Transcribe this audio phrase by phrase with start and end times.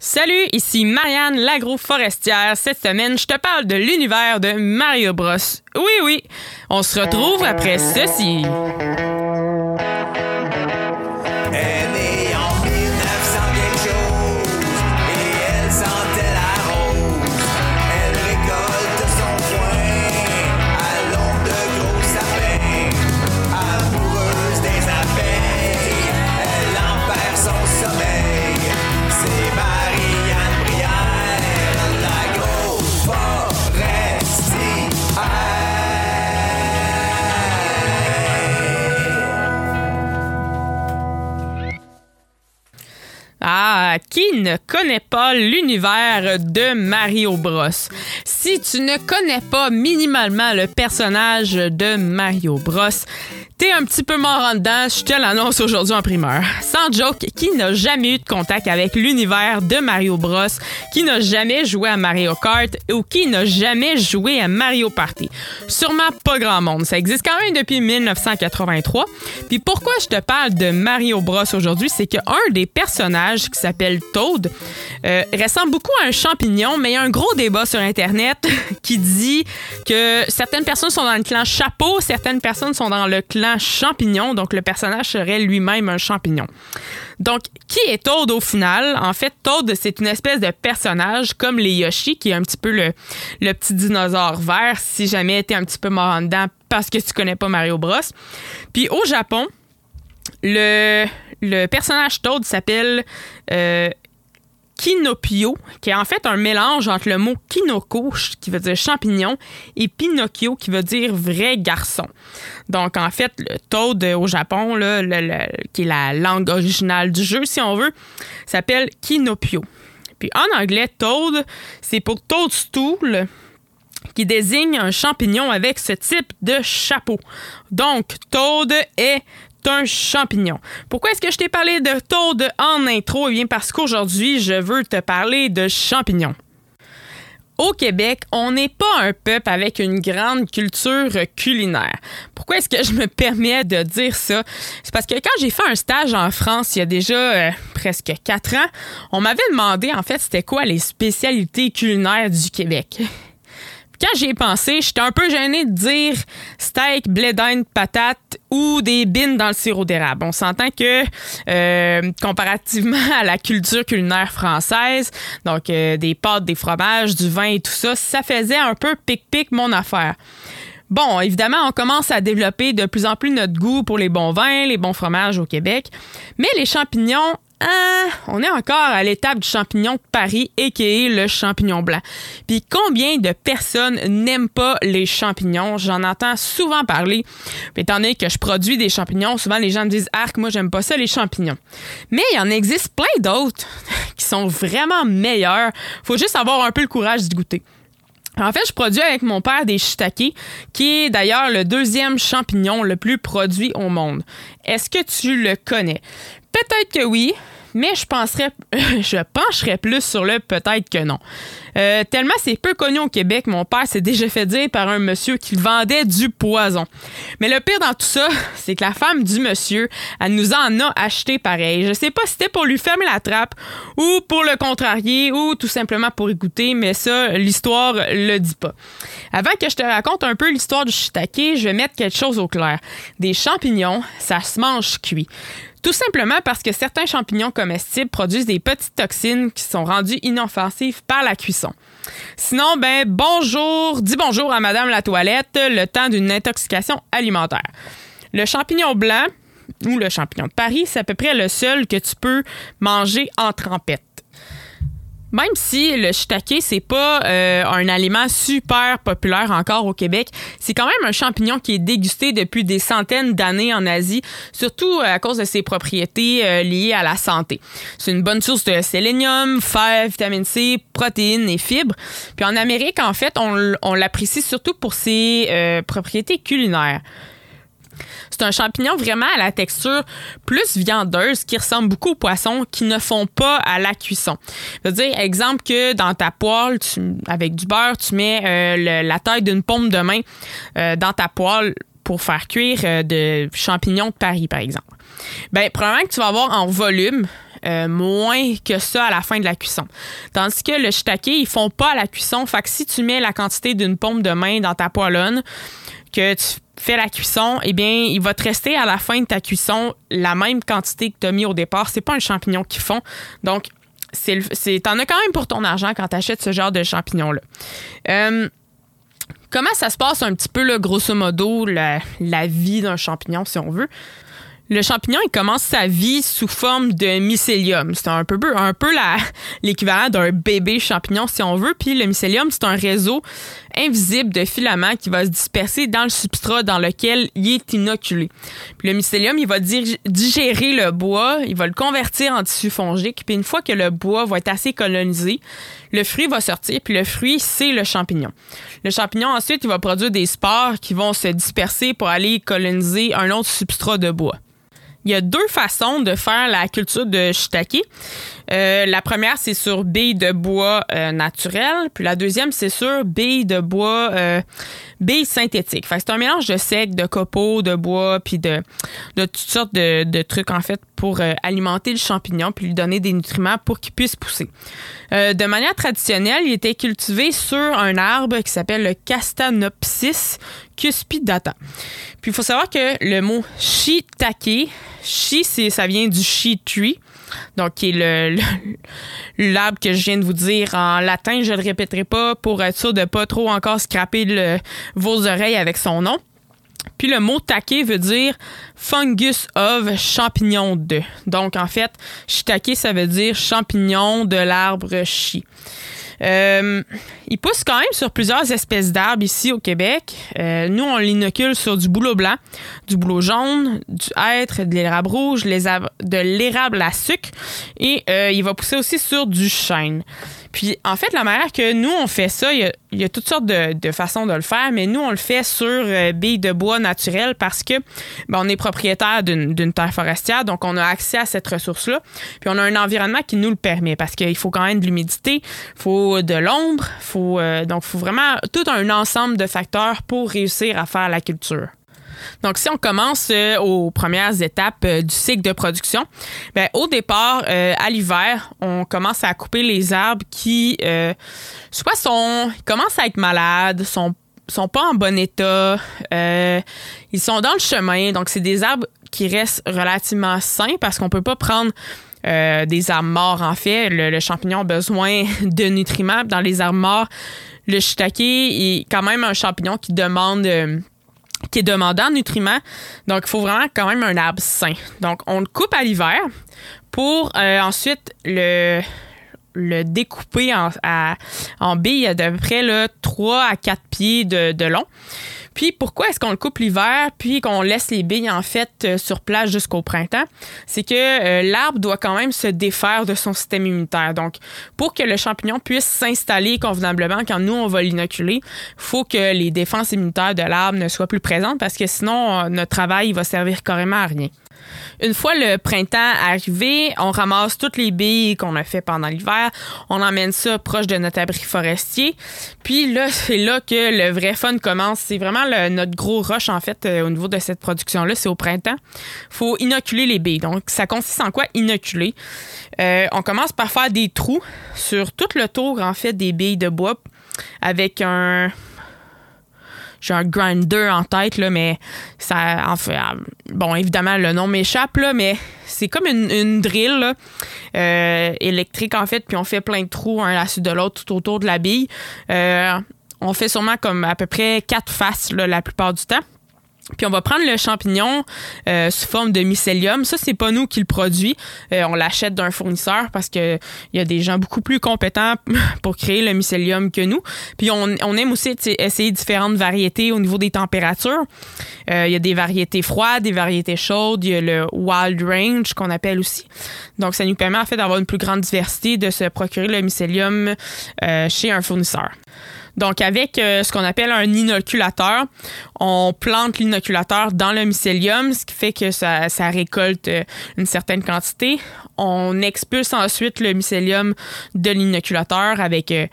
[0.00, 2.56] Salut, ici Marianne l'agro-forestière.
[2.56, 5.34] Cette semaine, je te parle de l'univers de Mario Bros.
[5.74, 6.22] Oui, oui,
[6.70, 8.42] on se retrouve après ceci.
[44.10, 47.68] Qui ne connaît pas l'univers de Mario Bros?
[48.24, 52.88] Si tu ne connais pas minimalement le personnage de Mario Bros,
[53.58, 56.42] t'es un petit peu mort en dedans, je te l'annonce aujourd'hui en primeur.
[56.62, 60.46] Sans joke, qui n'a jamais eu de contact avec l'univers de Mario Bros,
[60.92, 62.76] qui n'a jamais joué à Mario Kart?
[62.92, 65.28] Ou qui n'a jamais joué à Mario Party?
[65.66, 66.84] Sûrement pas grand monde.
[66.84, 69.06] Ça existe quand même depuis 1983.
[69.48, 74.00] Puis pourquoi je te parle de Mario Bros aujourd'hui, c'est qu'un des personnages qui s'appelle
[74.12, 74.52] Toad
[75.04, 78.38] euh, ressemble beaucoup à un champignon, mais il y a un gros débat sur Internet
[78.82, 79.44] qui dit
[79.84, 84.34] que certaines personnes sont dans le clan chapeau, certaines personnes sont dans le clan champignon,
[84.34, 86.46] donc le personnage serait lui-même un champignon.
[87.18, 88.98] Donc, qui est Toad au final?
[89.00, 92.56] En fait, Toad, c'est une espèce de personnage comme les Yoshi, qui est un petit
[92.56, 96.90] peu le, petit dinosaure vert, si jamais t'es un petit peu mort en dedans parce
[96.90, 97.94] que tu connais pas Mario Bros.
[98.72, 99.46] Puis au Japon,
[100.42, 101.06] le,
[101.40, 103.04] le personnage Toad s'appelle
[103.50, 103.90] euh,
[104.78, 109.36] Kinopio, qui est en fait un mélange entre le mot kinoko, qui veut dire champignon,
[109.76, 112.06] et Pinocchio, qui veut dire vrai garçon.
[112.68, 114.78] Donc, en fait, le Toad au Japon,
[115.72, 117.92] qui est la langue originale du jeu, si on veut,
[118.46, 119.64] s'appelle Kinopio.
[120.20, 121.44] Puis en anglais, Toad,
[121.80, 123.26] c'est pour Toadstool,
[124.14, 127.18] qui désigne un champignon avec ce type de chapeau.
[127.72, 129.22] Donc, Toad est
[129.68, 130.58] un champignon.
[130.88, 133.28] Pourquoi est-ce que je t'ai parlé de Toad en intro?
[133.28, 136.34] Eh bien, parce qu'aujourd'hui, je veux te parler de champignons.
[137.58, 141.96] Au Québec, on n'est pas un peuple avec une grande culture culinaire.
[142.32, 144.44] Pourquoi est-ce que je me permets de dire ça?
[144.84, 147.50] C'est parce que quand j'ai fait un stage en France il y a déjà euh,
[147.74, 148.68] presque quatre ans,
[149.10, 153.00] on m'avait demandé en fait c'était quoi les spécialités culinaires du Québec.
[154.00, 156.14] Quand j'y ai pensé, j'étais un peu gênée de dire
[156.56, 160.24] steak, blé d'Inde, patate ou des bines dans le sirop d'érable.
[160.24, 161.04] On s'entend que,
[161.48, 165.10] euh, comparativement à la culture culinaire française,
[165.44, 168.94] donc euh, des pâtes, des fromages, du vin et tout ça, ça faisait un peu
[169.04, 170.14] pic-pic mon affaire.
[170.90, 174.32] Bon, évidemment, on commence à développer de plus en plus notre goût pour les bons
[174.32, 175.88] vins, les bons fromages au Québec.
[176.38, 181.08] Mais les champignons, ah, on est encore à l'étape du champignon de Paris, a.k.a.
[181.08, 182.00] le champignon blanc.
[182.46, 185.76] Puis combien de personnes n'aiment pas les champignons?
[185.76, 187.24] J'en entends souvent parler.
[187.74, 190.50] Puis étant donné que je produis des champignons, souvent les gens me disent «Arc, moi
[190.50, 191.58] j'aime pas ça, les champignons.»
[192.12, 193.66] Mais il en existe plein d'autres
[194.16, 195.72] qui sont vraiment meilleurs.
[196.04, 197.62] Faut juste avoir un peu le courage d'y goûter.
[198.40, 200.32] En fait, je produis avec mon père des shiitake,
[200.72, 204.22] qui est d'ailleurs le deuxième champignon le plus produit au monde.
[204.64, 206.00] Est-ce que tu le connais?
[206.52, 207.34] Peut-être que oui,
[207.74, 208.50] mais je penserais,
[209.32, 211.18] pencherais plus sur le peut-être que non.
[211.78, 214.98] Euh, tellement c'est peu connu au Québec, mon père s'est déjà fait dire par un
[214.98, 216.86] monsieur qu'il vendait du poison.
[217.40, 219.88] Mais le pire dans tout ça, c'est que la femme du monsieur,
[220.20, 221.86] elle nous en a acheté pareil.
[221.86, 223.54] Je sais pas si c'était pour lui fermer la trappe
[223.96, 228.56] ou pour le contrarier ou tout simplement pour y goûter, mais ça, l'histoire le dit
[228.56, 228.74] pas.
[229.32, 232.38] Avant que je te raconte un peu l'histoire du shiitake, je vais mettre quelque chose
[232.38, 232.78] au clair.
[233.18, 235.28] Des champignons, ça se mange cuit.
[235.82, 241.02] Tout simplement parce que certains champignons comestibles produisent des petites toxines qui sont rendues inoffensives
[241.06, 241.67] par la cuisson.
[242.36, 247.62] Sinon, ben bonjour, dis bonjour à Madame la toilette, le temps d'une intoxication alimentaire.
[248.32, 249.26] Le champignon blanc
[249.86, 252.42] ou le champignon de Paris, c'est à peu près le seul que tu peux
[252.80, 254.02] manger en trempette.
[255.32, 260.72] Même si le shiitake, c'est pas euh, un aliment super populaire encore au Québec, c'est
[260.72, 264.22] quand même un champignon qui est dégusté depuis des centaines d'années en Asie,
[264.52, 267.60] surtout à cause de ses propriétés euh, liées à la santé.
[267.98, 271.94] C'est une bonne source de sélénium, fer, vitamine C, protéines et fibres.
[272.36, 277.00] Puis en Amérique, en fait, on, l'apprécie surtout pour ses euh, propriétés culinaires.
[278.38, 280.04] C'est un champignon vraiment à la texture
[280.46, 284.36] plus viandeuse qui ressemble beaucoup aux poissons qui ne font pas à la cuisson.
[284.84, 286.78] Je veux dire, exemple que dans ta poêle,
[287.26, 290.20] avec du beurre, tu mets euh, la taille d'une paume de main
[290.76, 291.74] euh, dans ta poêle
[292.04, 294.86] pour faire cuire euh, de champignons de Paris, par exemple.
[295.52, 297.26] Ben, probablement que tu vas avoir en volume
[297.88, 299.88] moins que ça à la fin de la cuisson.
[300.32, 302.46] Tandis que le shiitake, ils font pas à la cuisson.
[302.46, 305.42] Fait que si tu mets la quantité d'une paume de main dans ta poêlonne,
[306.10, 309.26] que tu fais la cuisson, eh bien, il va te rester à la fin de
[309.26, 311.88] ta cuisson la même quantité que tu as mis au départ.
[311.88, 313.00] C'est pas un champignon qu'ils font.
[313.42, 313.66] Donc,
[314.12, 317.40] c'est, t'en as quand même pour ton argent quand tu achètes ce genre de champignons-là.
[318.08, 318.48] Euh,
[319.50, 322.00] comment ça se passe un petit peu, grosso modo, la,
[322.46, 323.88] vie d'un champignon, si on veut?
[324.70, 327.94] Le champignon, il commence sa vie sous forme de mycélium.
[327.94, 328.90] C'est un peu, un peu
[329.62, 331.74] l'équivalent d'un bébé champignon, si on veut.
[331.78, 333.22] Puis le mycélium, c'est un réseau
[333.78, 338.28] invisible de filaments qui va se disperser dans le substrat dans lequel il est inoculé.
[338.82, 343.22] Le mycélium, il va digérer le bois, il va le convertir en tissu fongique.
[343.24, 345.40] Puis une fois que le bois va être assez colonisé,
[345.92, 346.80] le fruit va sortir.
[346.82, 348.30] Puis le fruit, c'est le champignon.
[348.84, 353.14] Le champignon, ensuite, il va produire des spores qui vont se disperser pour aller coloniser
[353.14, 354.38] un autre substrat de bois.
[355.08, 357.78] Il y a deux façons de faire la culture de shiitake.
[358.50, 363.06] Euh, la première, c'est sur billes de bois euh, naturel, puis la deuxième, c'est sur
[363.06, 364.42] billes de bois euh,
[365.00, 365.86] billes synthétiques.
[365.88, 368.62] c'est un mélange de sec, de copeaux, de bois, puis de,
[369.16, 373.12] toutes sortes de, de trucs en fait pour alimenter le champignon puis lui donner des
[373.12, 374.48] nutriments pour qu'il puisse pousser.
[375.12, 380.38] de manière traditionnelle, il était cultivé sur un arbre qui s'appelle le Castanopsis
[380.78, 381.54] cuspidata.
[382.22, 384.70] Puis il faut savoir que le mot shiitake
[385.02, 386.98] Shi, ça vient du shi tree,
[387.56, 388.36] donc qui est
[389.38, 391.42] l'arbre que je viens de vous dire en latin.
[391.42, 394.60] Je ne le répéterai pas pour être sûr de pas trop encore scraper
[394.96, 396.18] vos oreilles avec son nom.
[396.98, 398.34] Puis le mot take veut dire
[398.74, 401.00] fungus of champignon de.
[401.26, 401.92] Donc en fait,
[402.26, 405.44] shiitake ça veut dire champignon de l'arbre shi.
[406.22, 406.82] Euh,
[407.28, 410.14] il pousse quand même sur plusieurs espèces d'arbres ici au Québec.
[410.38, 412.36] Euh, nous, on l'inocule sur du bouleau blanc,
[412.86, 417.30] du bouleau jaune, du hêtre, de l'érable rouge, de l'érable à sucre
[417.78, 420.02] et euh, il va pousser aussi sur du chêne.
[420.52, 423.46] Puis, en fait, la manière que nous, on fait ça, il y a, toutes sortes
[423.46, 426.78] de, façons de le faire, mais nous, on le fait sur euh, billes de bois
[426.78, 427.74] naturelles parce que
[428.28, 432.02] ben, on est propriétaire d'une terre forestière, donc on a accès à cette ressource-là.
[432.40, 434.86] Puis, on a un environnement qui nous le permet parce qu'il faut quand même de
[434.86, 440.02] l'humidité, il faut de l'ombre, faut, euh, donc faut vraiment tout un ensemble de facteurs
[440.02, 441.68] pour réussir à faire la culture.
[442.42, 446.04] Donc, si on commence euh, aux premières étapes euh, du cycle de production,
[446.54, 450.78] ben, au départ, euh, à l'hiver, on commence à couper les arbres qui,
[451.70, 454.14] soit sont, commencent à être malades, sont
[454.50, 455.76] sont pas en bon état,
[456.10, 461.10] ils sont dans le chemin, donc c'est des arbres qui restent relativement sains parce qu'on
[461.10, 461.70] peut pas prendre
[462.24, 463.90] des arbres morts, en fait.
[463.90, 466.24] Le, champignon a besoin de nutriments.
[466.24, 467.08] Dans les arbres morts,
[467.66, 470.46] le shiitake est quand même un champignon qui demande
[471.50, 472.60] qui est demandant en nutriments.
[473.06, 474.74] Donc, il faut vraiment quand même un arbre sain.
[475.00, 476.18] Donc, on le coupe à l'hiver
[476.90, 478.80] pour euh, ensuite le,
[479.54, 484.84] le découper en, billes d'à peu près là, 3 à 4 pieds de, de long.
[485.58, 488.96] Puis pourquoi est-ce qu'on le coupe l'hiver puis qu'on laisse les billes en fait euh,
[488.96, 490.22] sur place jusqu'au printemps?
[490.66, 494.14] C'est que euh, l'arbre doit quand même se défaire de son système immunitaire.
[494.14, 494.36] Donc
[494.76, 498.40] pour que le champignon puisse s'installer convenablement quand nous on va l'inoculer,
[498.76, 502.48] faut que les défenses immunitaires de l'arbre ne soient plus présentes parce que sinon euh,
[502.50, 504.28] notre travail va servir carrément à rien.
[505.02, 509.50] Une fois le printemps arrivé, on ramasse toutes les billes qu'on a fait pendant l'hiver,
[509.88, 512.16] on emmène ça proche de notre abri forestier.
[512.62, 515.00] Puis là, c'est là que le vrai fun commence.
[515.00, 518.14] C'est vraiment notre gros rush, en fait, euh, au niveau de cette production-là.
[518.14, 518.76] C'est au printemps.
[519.30, 520.38] faut inoculer les billes.
[520.38, 521.44] Donc, ça consiste en quoi?
[521.54, 522.14] Inoculer?
[522.80, 524.42] Euh, on commence par faire des trous
[524.74, 526.94] sur tout le tour, en fait, des billes de bois
[527.60, 528.50] avec un
[530.00, 531.78] j'ai un grinder en tête, mais
[532.18, 532.96] ça en fait.
[532.96, 533.20] Euh,
[533.52, 535.36] bon, évidemment, le nom m'échappe, mais
[535.66, 537.14] c'est comme une, drill
[537.76, 540.70] euh, électrique, en fait, puis on fait plein de trous un à la suite de
[540.70, 541.88] l'autre tout autour de la bille.
[542.30, 542.78] Euh,
[543.20, 546.20] on fait sûrement comme à peu près quatre faces la plupart du temps.
[546.96, 548.24] Puis on va prendre le champignon
[548.68, 550.04] euh, sous forme de mycélium.
[550.04, 551.36] Ça, c'est pas nous qui le produit.
[551.72, 553.58] Euh, on l'achète d'un fournisseur parce que
[553.92, 555.34] il y a des gens beaucoup plus compétents
[555.82, 557.22] pour créer le mycélium que nous.
[557.58, 561.24] Puis on, aime aussi essayer différentes variétés au niveau des températures.
[561.90, 564.24] Euh, il y a des variétés froides, des variétés chaudes.
[564.24, 566.46] Il y a le wild range qu'on appelle aussi.
[566.98, 569.80] Donc ça nous permet en fait d'avoir une plus grande diversité, de se procurer le
[569.80, 570.54] mycélium
[571.28, 572.10] chez un fournisseur.
[572.78, 575.24] Donc, avec euh, ce qu'on appelle un inoculateur,
[575.80, 580.22] on plante l'inoculateur dans le mycélium, ce qui fait que ça, récolte euh,
[580.56, 581.58] une certaine quantité.
[581.96, 584.14] On expulse ensuite le mycélium
[584.54, 585.90] de l'inoculateur avec...
[585.90, 586.06] Euh,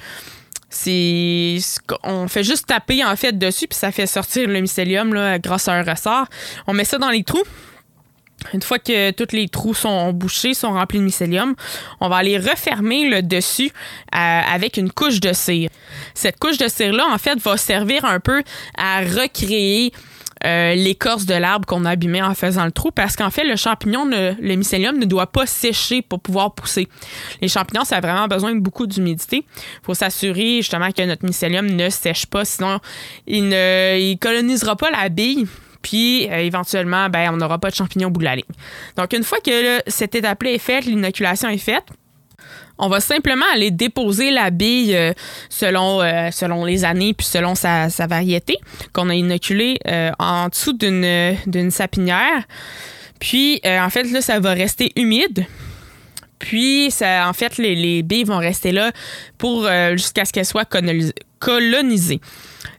[2.04, 5.70] on fait juste taper en fait dessus puis ça fait sortir le mycélium là, grâce
[5.70, 6.26] à un ressort.
[6.68, 7.46] On met ça dans les trous
[8.54, 11.56] Une fois que tous les trous sont bouchés, sont remplis de mycélium,
[12.00, 13.72] on va aller refermer le dessus
[14.14, 15.70] euh, avec une couche de cire.
[16.14, 18.44] Cette couche de cire-là, en fait, va servir un peu
[18.78, 19.92] à recréer
[20.46, 23.56] euh, l'écorce de l'arbre qu'on a abîmé en faisant le trou parce qu'en fait, le
[23.56, 26.88] champignon, le mycélium ne doit pas sécher pour pouvoir pousser.
[27.42, 29.46] Les champignons, ça a vraiment besoin de beaucoup d'humidité.
[29.58, 32.80] Il faut s'assurer justement que notre mycélium ne sèche pas, sinon
[33.26, 35.48] il ne colonisera pas la bille
[35.86, 38.44] puis euh, éventuellement, ben, on n'aura pas de champignons au bout de la ligne.
[38.98, 41.84] Donc, une fois que cette étape-là est faite, l'inoculation est faite,
[42.80, 45.14] on va simplement aller déposer la bille euh,
[45.48, 48.58] selon, euh, selon les années puis selon sa, variété
[48.94, 49.78] qu'on a inoculée
[50.18, 52.46] en dessous d'une sapinière.
[53.20, 55.46] Puis, en fait, là, ça va rester humide.
[56.40, 58.92] Puis, ça, en fait, les, les billes vont rester là
[59.38, 60.66] pour jusqu'à ce qu'elles soient
[61.40, 62.22] colonisées.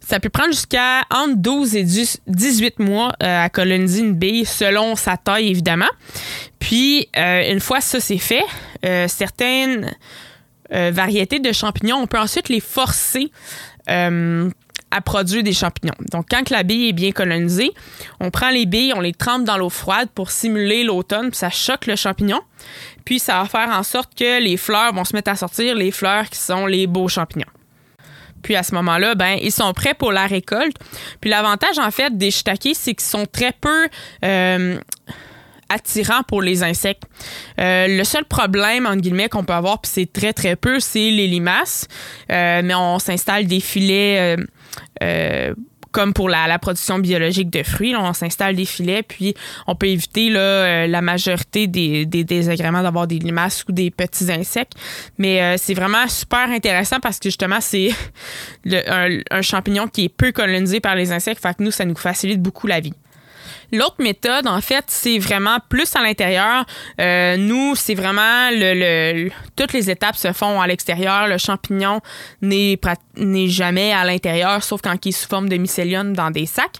[0.06, 4.94] Ça peut prendre jusqu'à entre 12 et 18 mois euh, à coloniser une bille selon
[4.94, 5.90] sa taille, évidemment.
[6.60, 8.44] Puis, euh, une fois ça c'est fait,
[8.84, 9.92] euh, certaines
[10.70, 13.30] variétés de champignons, on peut ensuite les forcer
[13.88, 15.94] à produire des champignons.
[16.10, 17.70] Donc, quand la bille est bien colonisée,
[18.18, 21.50] on prend les billes, on les trempe dans l'eau froide pour simuler l'automne, puis ça
[21.50, 22.40] choque le champignon.
[23.04, 25.92] Puis, ça va faire en sorte que les fleurs vont se mettre à sortir, les
[25.92, 27.46] fleurs qui sont les beaux champignons.
[28.46, 30.76] Puis à ce moment-là, ben ils sont prêts pour la récolte.
[31.20, 33.88] Puis l'avantage en fait des shiitakes, c'est qu'ils sont très peu
[34.24, 34.78] euh,
[35.68, 37.02] attirants pour les insectes.
[37.58, 41.10] Euh, le seul problème, entre guillemets, qu'on peut avoir, puis c'est très, très peu, c'est
[41.10, 41.88] les limaces.
[42.30, 44.36] Euh, mais on s'installe des filets
[45.96, 47.96] comme pour la, production biologique de fruits.
[47.96, 49.34] on s'installe des filets, puis
[49.66, 54.30] on peut éviter là, euh, la majorité des, désagréments d'avoir des limaces ou des petits
[54.30, 54.74] insectes.
[55.16, 57.92] Mais euh, c'est vraiment super intéressant parce que justement, c'est
[58.70, 61.40] un, un, champignon qui est peu colonisé par les insectes.
[61.40, 62.92] Fait que nous, ça nous facilite beaucoup la vie.
[63.72, 66.64] L'autre méthode, en fait, c'est vraiment plus à l'intérieur.
[67.00, 71.26] Euh, nous, c'est vraiment le, toutes les étapes se font à l'extérieur.
[71.26, 72.00] Le champignon
[72.42, 72.78] n'est
[73.48, 76.76] jamais à l'intérieur, sauf quand il est sous forme de mycélium dans des sacs.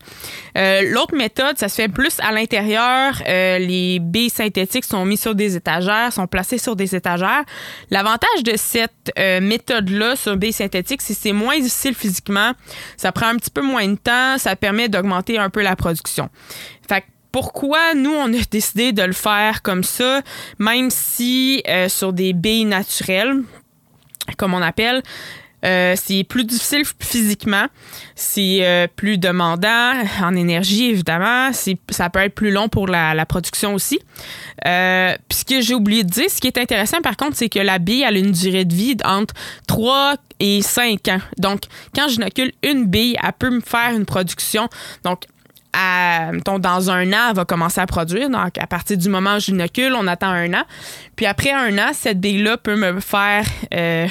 [0.56, 3.20] Euh, l'autre méthode, ça se fait plus à l'intérieur.
[3.26, 7.44] Euh, les billes synthétiques sont mises sur des étagères, sont placées sur des étagères.
[7.90, 12.52] L'avantage de cette méthode-là sur billes synthétiques, c'est que c'est moins difficile physiquement.
[12.96, 14.38] Ça prend un petit peu moins de temps.
[14.38, 16.28] Ça permet d'augmenter un peu la production.
[17.36, 20.22] Pourquoi nous, on a décidé de le faire comme ça,
[20.58, 23.42] même si euh, sur des billes naturelles,
[24.38, 25.02] comme on appelle,
[25.62, 27.66] euh, c'est plus difficile physiquement,
[28.14, 31.50] c'est euh, plus demandant en énergie, évidemment.
[31.90, 33.98] Ça peut être plus long pour la, production aussi.
[34.66, 35.14] Euh,
[35.60, 38.12] j'ai oublié de dire, ce qui est intéressant par contre, c'est que la bille a
[38.12, 39.34] une durée de vie entre
[39.66, 41.20] 3 et 5 ans.
[41.36, 41.64] Donc,
[41.94, 44.70] quand j'inocule une bille, elle peut me faire une production.
[45.04, 45.24] Donc,
[46.58, 48.30] dans un an, elle va commencer à produire.
[48.30, 50.64] Donc, à partir du moment où j'inocule, on attend un an.
[51.16, 54.06] Puis après un an, cette bille-là peut me faire euh,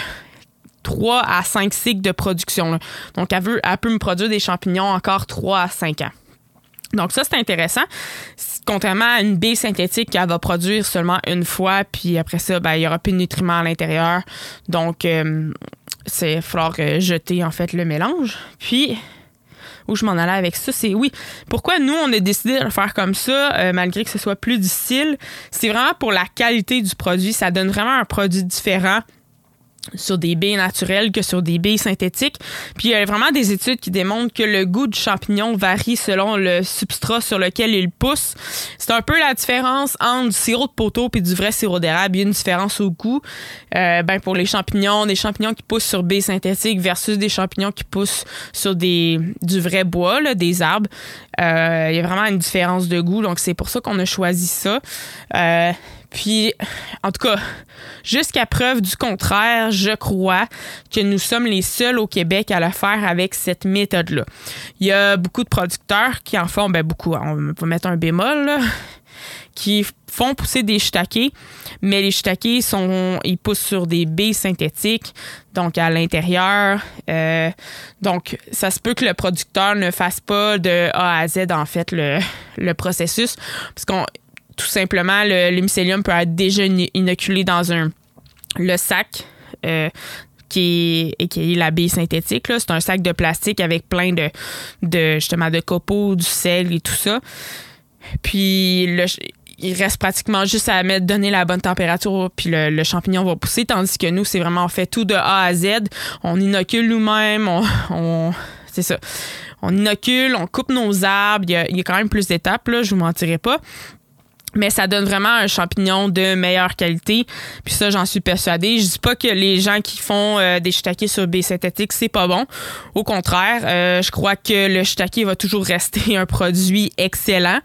[0.84, 2.80] 3 à 5 cycles de production.
[3.16, 6.12] Donc, elle, veut, elle peut me produire des champignons encore 3 à 5 ans.
[6.94, 7.84] Donc, ça, c'est intéressant.
[8.66, 12.74] Contrairement à une bille synthétique qui va produire seulement une fois, puis après ça, ben,
[12.76, 14.22] il n'y aura plus de nutriments à l'intérieur.
[14.70, 15.52] Donc, euh,
[16.06, 18.38] c'est falloir euh, jeter en fait le mélange.
[18.60, 18.98] Puis,
[19.88, 21.12] où je m'en allais avec ça, c'est oui,
[21.50, 24.36] pourquoi nous, on a décidé de le faire comme ça, euh, malgré que ce soit
[24.36, 25.18] plus difficile,
[25.52, 27.34] c'est vraiment pour la qualité du produit.
[27.34, 29.00] Ça donne vraiment un produit différent
[29.94, 32.38] sur des baies naturelles que sur des baies synthétiques.
[32.76, 35.96] Puis il y a vraiment des études qui démontrent que le goût du champignon varie
[35.96, 38.34] selon le substrat sur lequel il pousse.
[38.78, 42.16] C'est un peu la différence entre du sirop de poteau et du vrai sirop d'érable.
[42.16, 43.22] Il y a une différence au goût.
[43.76, 47.72] Euh, ben pour les champignons, des champignons qui poussent sur baies synthétiques versus des champignons
[47.72, 50.90] qui poussent sur des du vrai bois, des arbres.
[51.40, 53.22] Euh, il y a vraiment une différence de goût.
[53.22, 54.80] Donc c'est pour ça qu'on a choisi ça.
[55.36, 55.72] Euh,
[56.16, 56.54] puis,
[57.04, 57.36] en tout cas,
[58.02, 60.48] jusqu'à preuve du contraire, je crois
[60.90, 64.24] que nous sommes les seuls au Québec à le faire avec cette méthode-là.
[64.80, 67.98] Il y a beaucoup de producteurs qui en font, ben beaucoup, on va mettre un
[67.98, 68.50] bémol,
[69.56, 71.34] qui font pousser des shiitakes,
[71.82, 75.14] mais les shiitakes sont, ils poussent sur des baies synthétiques,
[75.54, 76.80] donc à l'intérieur.
[77.10, 77.52] Euh,
[78.02, 81.66] donc, ça se peut que le producteur ne fasse pas de A à Z, en
[81.66, 82.20] fait, le,
[82.58, 83.36] le processus,
[83.74, 84.06] parce qu'on
[84.56, 87.92] tout simplement, le, mycélium peut être déjà inoculé dans un
[88.58, 89.26] le sac.
[89.66, 89.90] Euh,
[90.48, 92.46] qui est, qui est la bille synthétique.
[92.48, 94.30] C'est un sac de plastique avec plein de,
[94.84, 97.20] de justement de copeaux, du sel et tout ça.
[98.22, 98.88] Puis
[99.58, 103.66] il reste pratiquement juste à mettre, donner la bonne température, puis le, champignon va pousser.
[103.66, 105.68] Tandis que nous, c'est vraiment fait tout de A à Z.
[106.24, 107.48] On inocule nous-mêmes,
[107.90, 108.34] on,
[108.72, 108.98] c'est ça.
[109.62, 111.46] On inocule, on coupe nos arbres.
[111.48, 113.60] Il y a, il y a quand même plus d'étapes, là, je vous mentirai pas.
[114.56, 117.26] Mais ça donne vraiment un champignon de meilleure qualité.
[117.64, 118.80] Puis ça, j'en suis persuadée.
[118.80, 122.10] Je dis pas que les gens qui font euh, des shiitake sur baie synthétique, c'est
[122.10, 122.46] pas bon.
[122.94, 127.60] Au contraire, euh, je crois que le shiitake va toujours rester un produit excellent,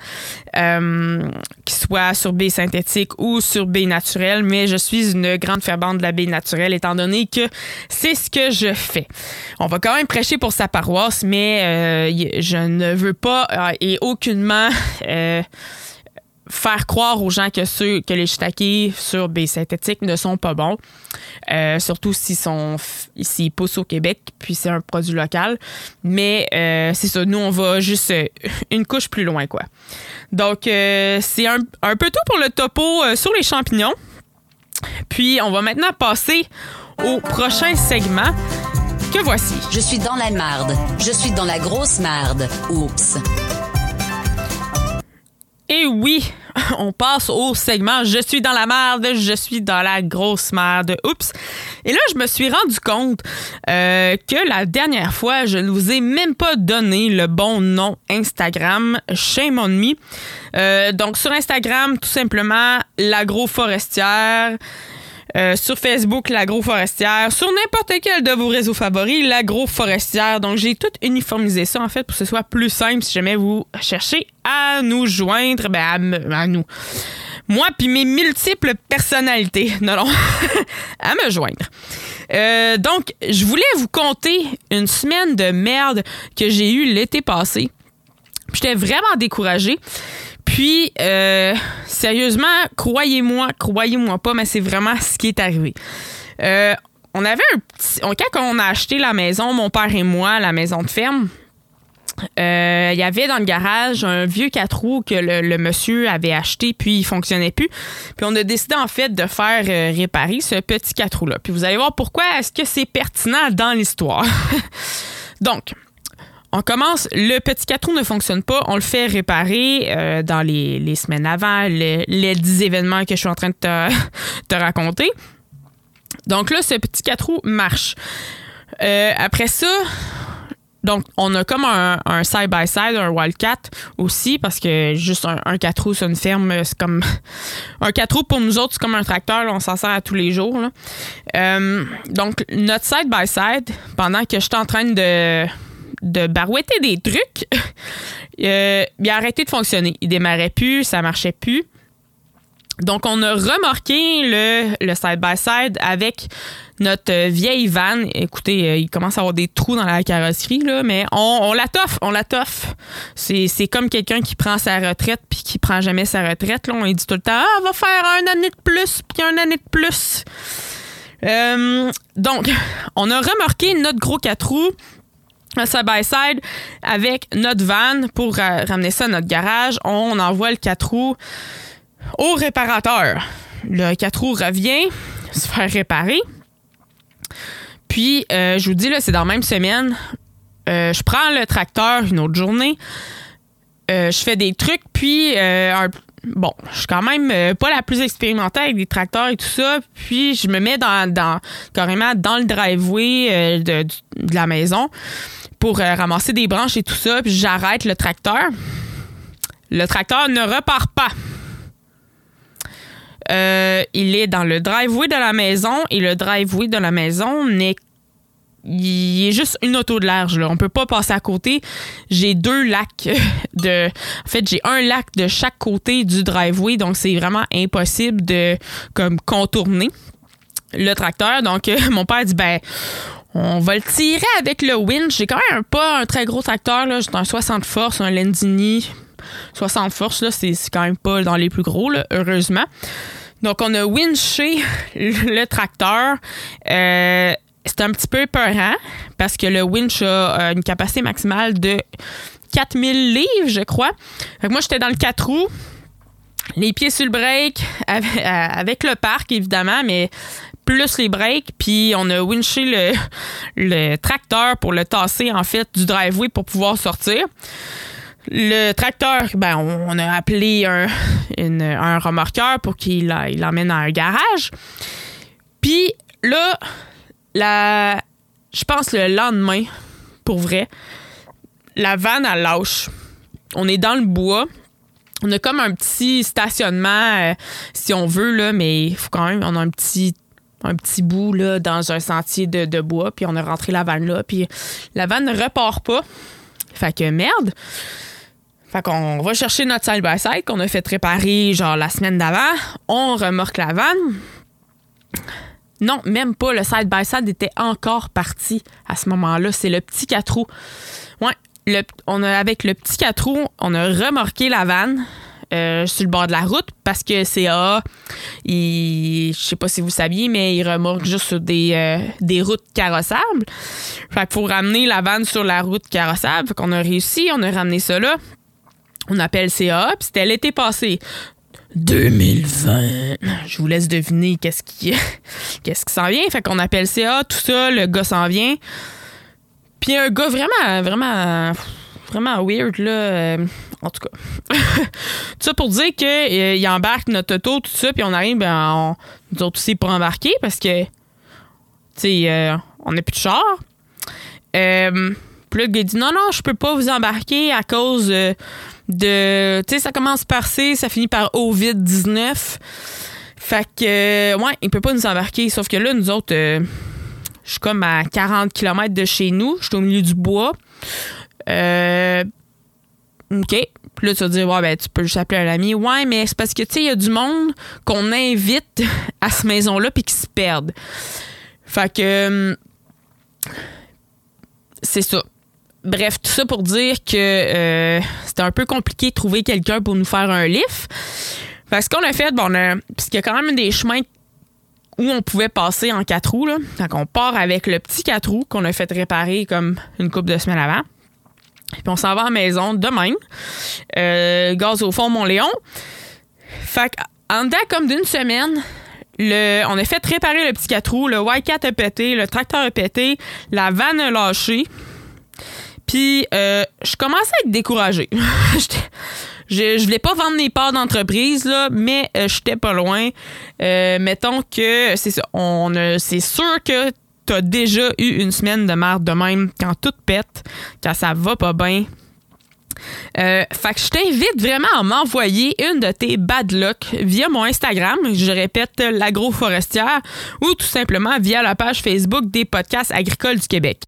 [0.57, 1.23] euh,
[1.65, 4.43] qu'il soit sur baie synthétique ou sur baie naturelle.
[4.43, 7.49] Mais je suis une grande fervente de la baie naturelle, étant donné que
[7.89, 9.07] c'est ce que je fais.
[9.59, 13.73] On va quand même prêcher pour sa paroisse, mais euh, je ne veux pas euh,
[13.81, 14.69] et aucunement
[16.51, 20.55] faire croire aux gens que ceux que les shiitake sur baie synthétique ne sont pas
[20.55, 20.77] bons,
[21.51, 22.77] Euh, surtout s'ils sont
[23.21, 25.59] s'ils poussent au Québec, puis c'est un produit local.
[26.03, 28.27] Mais euh, c'est ça, nous on va juste euh,
[28.71, 29.63] une couche plus loin quoi.
[30.33, 33.95] Donc euh, c'est un, un peu tout pour le topo sur les champignons.
[35.09, 36.47] Puis on va maintenant passer
[37.05, 38.33] au prochain segment
[39.13, 39.55] que voici.
[39.73, 40.77] Je suis dans la marde.
[40.99, 42.49] Je suis dans la grosse marde.
[42.71, 43.19] Oups.
[45.69, 46.33] Et oui,
[46.79, 50.97] on passe au segment Je suis dans la merde, je suis dans la grosse merde.
[51.05, 51.33] Oups.
[51.85, 53.21] Et là, je me suis rendu compte
[53.69, 57.97] euh, que la dernière fois, je ne vous ai même pas donné le bon nom
[58.09, 59.01] Instagram.
[59.15, 59.95] Shame on me.
[60.57, 64.57] Euh, donc, sur Instagram, tout simplement, l'agroforestière.
[65.37, 67.31] Euh, sur Facebook, l'agroforestière.
[67.31, 70.41] Sur n'importe quel de vos réseaux favoris, l'agroforestière.
[70.41, 73.37] Donc, j'ai tout uniformisé ça, en fait, pour que ce soit plus simple si jamais
[73.37, 76.65] vous cherchez à nous joindre, ben, à, nous.
[77.49, 79.73] Moi, puis mes multiples personnalités.
[79.81, 80.11] Non, non.
[80.99, 81.67] à me joindre.
[82.33, 86.03] Euh, donc, je voulais vous conter une semaine de merde
[86.37, 87.71] que j'ai eue l'été passé.
[88.53, 89.79] J'étais vraiment découragée.
[90.45, 91.55] Puis, euh,
[91.87, 95.75] sérieusement, croyez-moi, croyez-moi pas, mais c'est vraiment ce qui est arrivé.
[96.43, 96.75] Euh,
[97.15, 98.01] on avait un petit.
[98.33, 101.29] quand on a acheté la maison, mon père et moi, la maison de ferme,
[102.39, 106.33] euh, il y avait dans le garage un vieux 4 roues que le, monsieur avait
[106.33, 107.69] acheté, puis il fonctionnait plus.
[108.17, 111.39] Puis on a décidé en fait de faire réparer ce petit 4 roues-là.
[111.43, 114.25] Puis vous allez voir pourquoi est-ce que c'est pertinent dans l'histoire.
[115.41, 115.73] Donc,
[116.53, 120.43] on commence, le petit 4 roues ne fonctionne pas, on le fait réparer euh, dans
[120.43, 123.89] les, les semaines avant, le- les 10 événements que je suis en train de te,
[124.49, 125.11] te raconter.
[126.27, 127.95] Donc là, ce petit 4 roues marche.
[128.83, 129.69] Euh, après ça,
[130.83, 133.57] donc on a comme un, un side-by-side, un Wildcat
[133.99, 137.01] aussi, parce que juste un, un 4 roues sur une ferme, c'est comme...
[137.83, 140.15] Un 4 roues pour nous autres, c'est comme un tracteur, on s'en sert à tous
[140.15, 140.59] les jours.
[141.37, 145.47] Euh, donc notre side-by-side, pendant que j'étais en train de
[146.03, 147.47] de barouetter des trucs,
[148.41, 149.95] euh, il a arrêté de fonctionner.
[150.01, 151.65] Il démarrait plus, ça marchait plus.
[152.83, 154.23] Donc, on a remorqué
[154.81, 156.29] le, side-by-side avec
[156.79, 158.05] notre vieille van.
[158.15, 161.69] Écoutez, euh, il commence à avoir des trous dans la carrosserie, là, mais on, la
[161.69, 162.75] toffe, on la toffe.
[163.15, 166.71] C'est, comme quelqu'un qui prend sa retraite puis qui prend jamais sa retraite.
[166.73, 169.37] On lui dit tout le temps, ah, va faire un année de plus puis un
[169.37, 170.25] année de plus.
[171.25, 172.51] Euh, donc,
[172.97, 174.71] on a remorqué notre gros 4 roues
[175.57, 176.41] un side-by-side
[176.83, 179.79] avec notre van pour euh, ramener ça à notre garage.
[179.85, 181.17] On envoie le 4 roues
[182.19, 183.23] au réparateur.
[183.69, 184.89] Le 4 roues revient
[185.33, 186.21] se faire réparer.
[187.89, 189.97] Puis, euh, je vous dis, c'est dans la même semaine.
[190.69, 192.79] Euh, je prends le tracteur une autre journée.
[193.89, 195.35] Je fais des trucs, puis
[196.25, 199.81] bon, je suis quand même pas la plus expérimentée avec des tracteurs et tout ça.
[199.95, 201.41] Puis je me mets dans, dans
[201.75, 203.85] carrément dans le driveway de
[204.33, 204.89] la maison
[205.61, 207.23] pour euh, ramasser des branches et tout ça.
[207.23, 208.49] Puis j'arrête le tracteur.
[209.71, 211.11] Le tracteur ne repart pas.
[213.31, 217.47] Euh, il est dans le driveway de la maison et le driveway de la maison
[217.47, 217.77] n'est
[218.63, 220.39] il est juste une auto de large.
[220.39, 220.49] Là.
[220.51, 221.63] On peut pas passer à côté.
[222.11, 223.09] J'ai deux lacs
[223.55, 223.87] de.
[223.87, 228.59] En fait, j'ai un lac de chaque côté du driveway, donc c'est vraiment impossible de
[229.25, 229.89] contourner
[230.75, 231.43] le tracteur.
[231.43, 232.59] Donc, mon père dit ben.
[233.35, 235.17] On va le tirer avec le winch.
[235.17, 236.87] J'ai quand même pas un très gros tracteur.
[237.01, 238.91] J'ai un 60 force, un Landini
[239.55, 240.29] 60 force.
[240.31, 242.65] C'est quand même pas dans les plus gros, heureusement.
[243.43, 244.59] Donc, on a winché
[244.95, 246.17] le tracteur.
[246.71, 247.33] Euh,
[247.65, 248.75] c'est un petit peu peurant
[249.19, 251.79] parce que le winch a euh, une capacité maximale de
[252.53, 253.93] 4000 livres, je crois.
[254.41, 255.49] Fait moi, j'étais dans le 4 roues,
[256.57, 260.11] les pieds sur le break, euh, avec le parc, évidemment, mais
[260.71, 261.51] plus les breaks.
[261.59, 262.65] Puis on a winché
[263.57, 267.27] le, tracteur pour le tasser, en fait, du driveway pour pouvoir sortir.
[268.29, 274.51] Le tracteur, ben, on, a appelé un, remorqueur pour qu'il l'emmène à un garage.
[275.61, 276.59] Puis là,
[277.35, 278.01] la,
[278.55, 279.65] je pense le lendemain,
[280.25, 280.69] pour vrai,
[281.77, 282.91] la vanne, elle lâche.
[283.57, 284.47] On est dans le bois.
[285.25, 287.35] on a comme un petit stationnement, euh,
[287.73, 290.15] si on veut, là, mais il faut quand même, on a un petit
[290.65, 294.23] un petit bout dans un sentier de, bois, puis on a rentré la vanne là,
[294.23, 294.47] puis
[294.95, 296.03] la vanne ne repart pas.
[296.75, 297.53] Fait que merde.
[298.69, 302.57] Fait qu'on va chercher notre side-by-side qu'on a fait réparer genre la semaine d'avant.
[302.87, 304.15] On remorque la vanne.
[305.81, 306.53] Non, même pas.
[306.53, 309.51] Le side-by-side était encore parti à ce moment-là.
[309.51, 310.47] C'est le petit 4 roues.
[311.21, 315.05] Ouais, on avec le petit 4 roues, on a remorqué la vanne
[315.53, 317.83] euh, sur le bord de la route parce que CA,
[318.47, 322.65] je sais pas si vous saviez, mais il remorque juste sur des, euh, des routes
[322.75, 323.45] carrossables.
[324.11, 326.49] Fait qu'il faut ramener la vanne sur la route carrossable.
[326.49, 328.17] Fait qu'on a réussi, on a ramené ça là.
[329.09, 331.01] On appelle CA, puis c'était l'été passé.
[331.75, 333.17] 2020.
[333.47, 334.93] Je vous laisse deviner qu'est-ce qui
[335.63, 336.23] qu'est-ce qui s'en vient.
[336.31, 338.55] Fait qu'on appelle CA, tout ça, le gars s'en vient.
[339.81, 341.53] Puis un gars vraiment, vraiment,
[342.11, 342.91] vraiment weird, là.
[342.91, 343.47] euh,
[343.83, 344.57] en tout cas.
[344.57, 344.57] tout
[345.41, 348.97] ça pour dire que euh, embarque notre auto, tout ça, puis on arrive, ben, on,
[349.33, 350.91] nous autres aussi pour embarquer parce que, tu
[351.97, 353.43] sais, euh, on n'a plus de char.
[354.57, 355.15] Euh,
[355.49, 358.35] puis là, le gars dit non, non, je peux pas vous embarquer à cause euh,
[358.89, 359.63] de.
[359.63, 362.59] Tu sais, ça commence par C, ça finit par Ovid-19.
[363.37, 365.49] Fait que, ouais, il peut pas nous embarquer.
[365.49, 366.63] Sauf que là, nous autres, je
[367.45, 369.57] suis comme à 40 km de chez nous.
[369.61, 370.53] Je suis au milieu du bois.
[371.51, 372.25] Euh,
[373.31, 373.57] OK.
[373.95, 375.75] Puis là, tu vas dire, ouais, ben, tu peux juste appeler un ami.
[375.75, 377.53] Ouais, mais c'est parce que, tu sais, il y a du monde
[377.85, 378.83] qu'on invite
[379.21, 380.73] à cette maison-là puis qui se perdent.
[381.65, 382.03] Fait que.
[382.03, 382.57] euh,
[384.83, 385.23] c'est ça.
[385.85, 389.95] Bref, tout ça pour dire que euh, c'était un peu compliqué de trouver quelqu'un pour
[389.95, 390.93] nous faire un lift.
[391.69, 393.71] Fait que ce qu'on a fait, bon, on a, puisqu'il y a quand même des
[393.71, 394.01] chemins
[394.99, 396.47] où on pouvait passer en quatre roues.
[396.47, 396.59] Là.
[396.77, 400.31] Fait qu'on part avec le petit quatre roues qu'on a fait réparer comme une couple
[400.31, 400.83] de semaines avant.
[401.73, 403.13] Puis on s'en va à la maison demain.
[403.97, 405.49] Euh, gaz au fond, Mont-Léon.
[406.63, 406.91] Fait
[407.29, 408.63] qu'en dedans comme d'une semaine,
[409.19, 412.61] le, on a fait réparer le petit 4 roues, le Y4 a pété, le tracteur
[412.61, 413.19] a pété,
[413.53, 414.65] la vanne a lâché.
[415.87, 418.09] Puis, euh, je commençais à être découragée.
[419.53, 423.09] Je, je voulais pas vendre mes parts d'entreprise, là, mais euh, j'étais pas loin.
[423.61, 425.23] Euh, mettons que c'est ça.
[425.33, 426.93] On, c'est sûr que
[427.31, 430.43] t'as déjà eu une semaine de merde de même quand tout pète,
[430.83, 431.85] quand ça va pas bien.
[433.19, 437.45] Euh, fait que je t'invite vraiment à m'envoyer une de tes bad luck via mon
[437.45, 440.01] Instagram, je répète l'agroforestière,
[440.43, 443.83] ou tout simplement via la page Facebook des podcasts agricoles du Québec.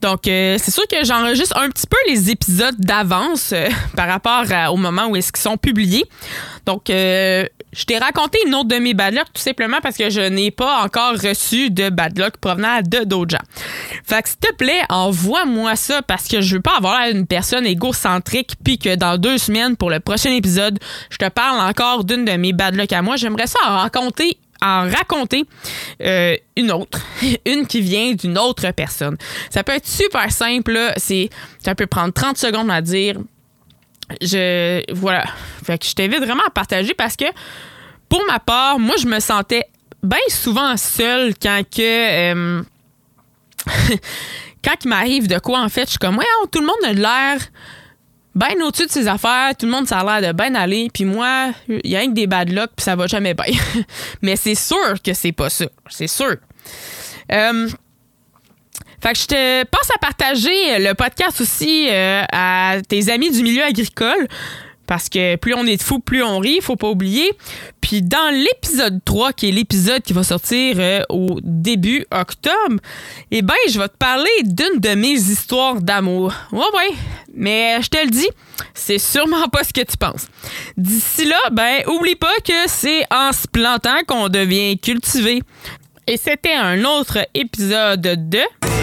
[0.00, 4.44] Donc, euh, c'est sûr que j'enregistre un petit peu les épisodes d'avance euh, par rapport
[4.72, 6.04] au moment où est-ce qu'ils sont publiés.
[6.66, 7.44] Donc, euh,
[7.78, 10.82] je t'ai raconté une autre de mes bad tout simplement parce que je n'ai pas
[10.82, 13.62] encore reçu de bad provenant de d'autres gens.
[14.04, 17.66] Fait que s'il te plaît, envoie-moi ça parce que je veux pas avoir d'une personne
[17.66, 22.24] égocentrique puis que dans deux semaines pour le prochain épisode, je te parle encore d'une
[22.24, 23.14] de mes bad à moi.
[23.14, 25.44] J'aimerais ça en raconter en raconter
[26.02, 27.00] euh, une autre,
[27.46, 29.16] une qui vient d'une autre personne.
[29.50, 31.30] Ça peut être super simple, c'est
[31.64, 33.18] ça peut prendre 30 secondes à dire.
[34.20, 35.24] Je voilà,
[35.64, 37.26] fait je t'invite vraiment à partager parce que
[38.08, 39.64] pour ma part, moi je me sentais
[40.02, 41.82] bien souvent seule quand que
[42.34, 42.62] euh,
[44.64, 46.92] quand il m'arrive de quoi en fait, je suis comme ouais, tout le monde a
[46.92, 47.40] l'air
[48.34, 51.04] bien au-dessus de ses affaires, tout le monde ça a l'air de bien aller, puis
[51.04, 53.46] moi, il y a rien que des bad luck, puis ça va jamais bien.
[54.22, 56.36] Mais c'est sûr que c'est pas ça, c'est sûr.
[57.32, 57.68] Euh,
[59.00, 63.42] fait que je te passe à partager le podcast aussi euh, à tes amis du
[63.42, 64.26] milieu agricole.
[64.88, 67.30] Parce que plus on est de fous, plus on rit, faut pas oublier.
[67.82, 72.76] Puis dans l'épisode 3, qui est l'épisode qui va sortir euh, au début octobre,
[73.30, 76.32] eh ben, je vais te parler d'une de mes histoires d'amour.
[76.52, 76.96] Ouais, ouais.
[77.34, 78.28] Mais je te le dis,
[78.72, 80.26] c'est sûrement pas ce que tu penses.
[80.78, 85.42] D'ici là, ben, oublie pas que c'est en se plantant qu'on devient cultivé.
[86.06, 88.77] Et c'était un autre épisode de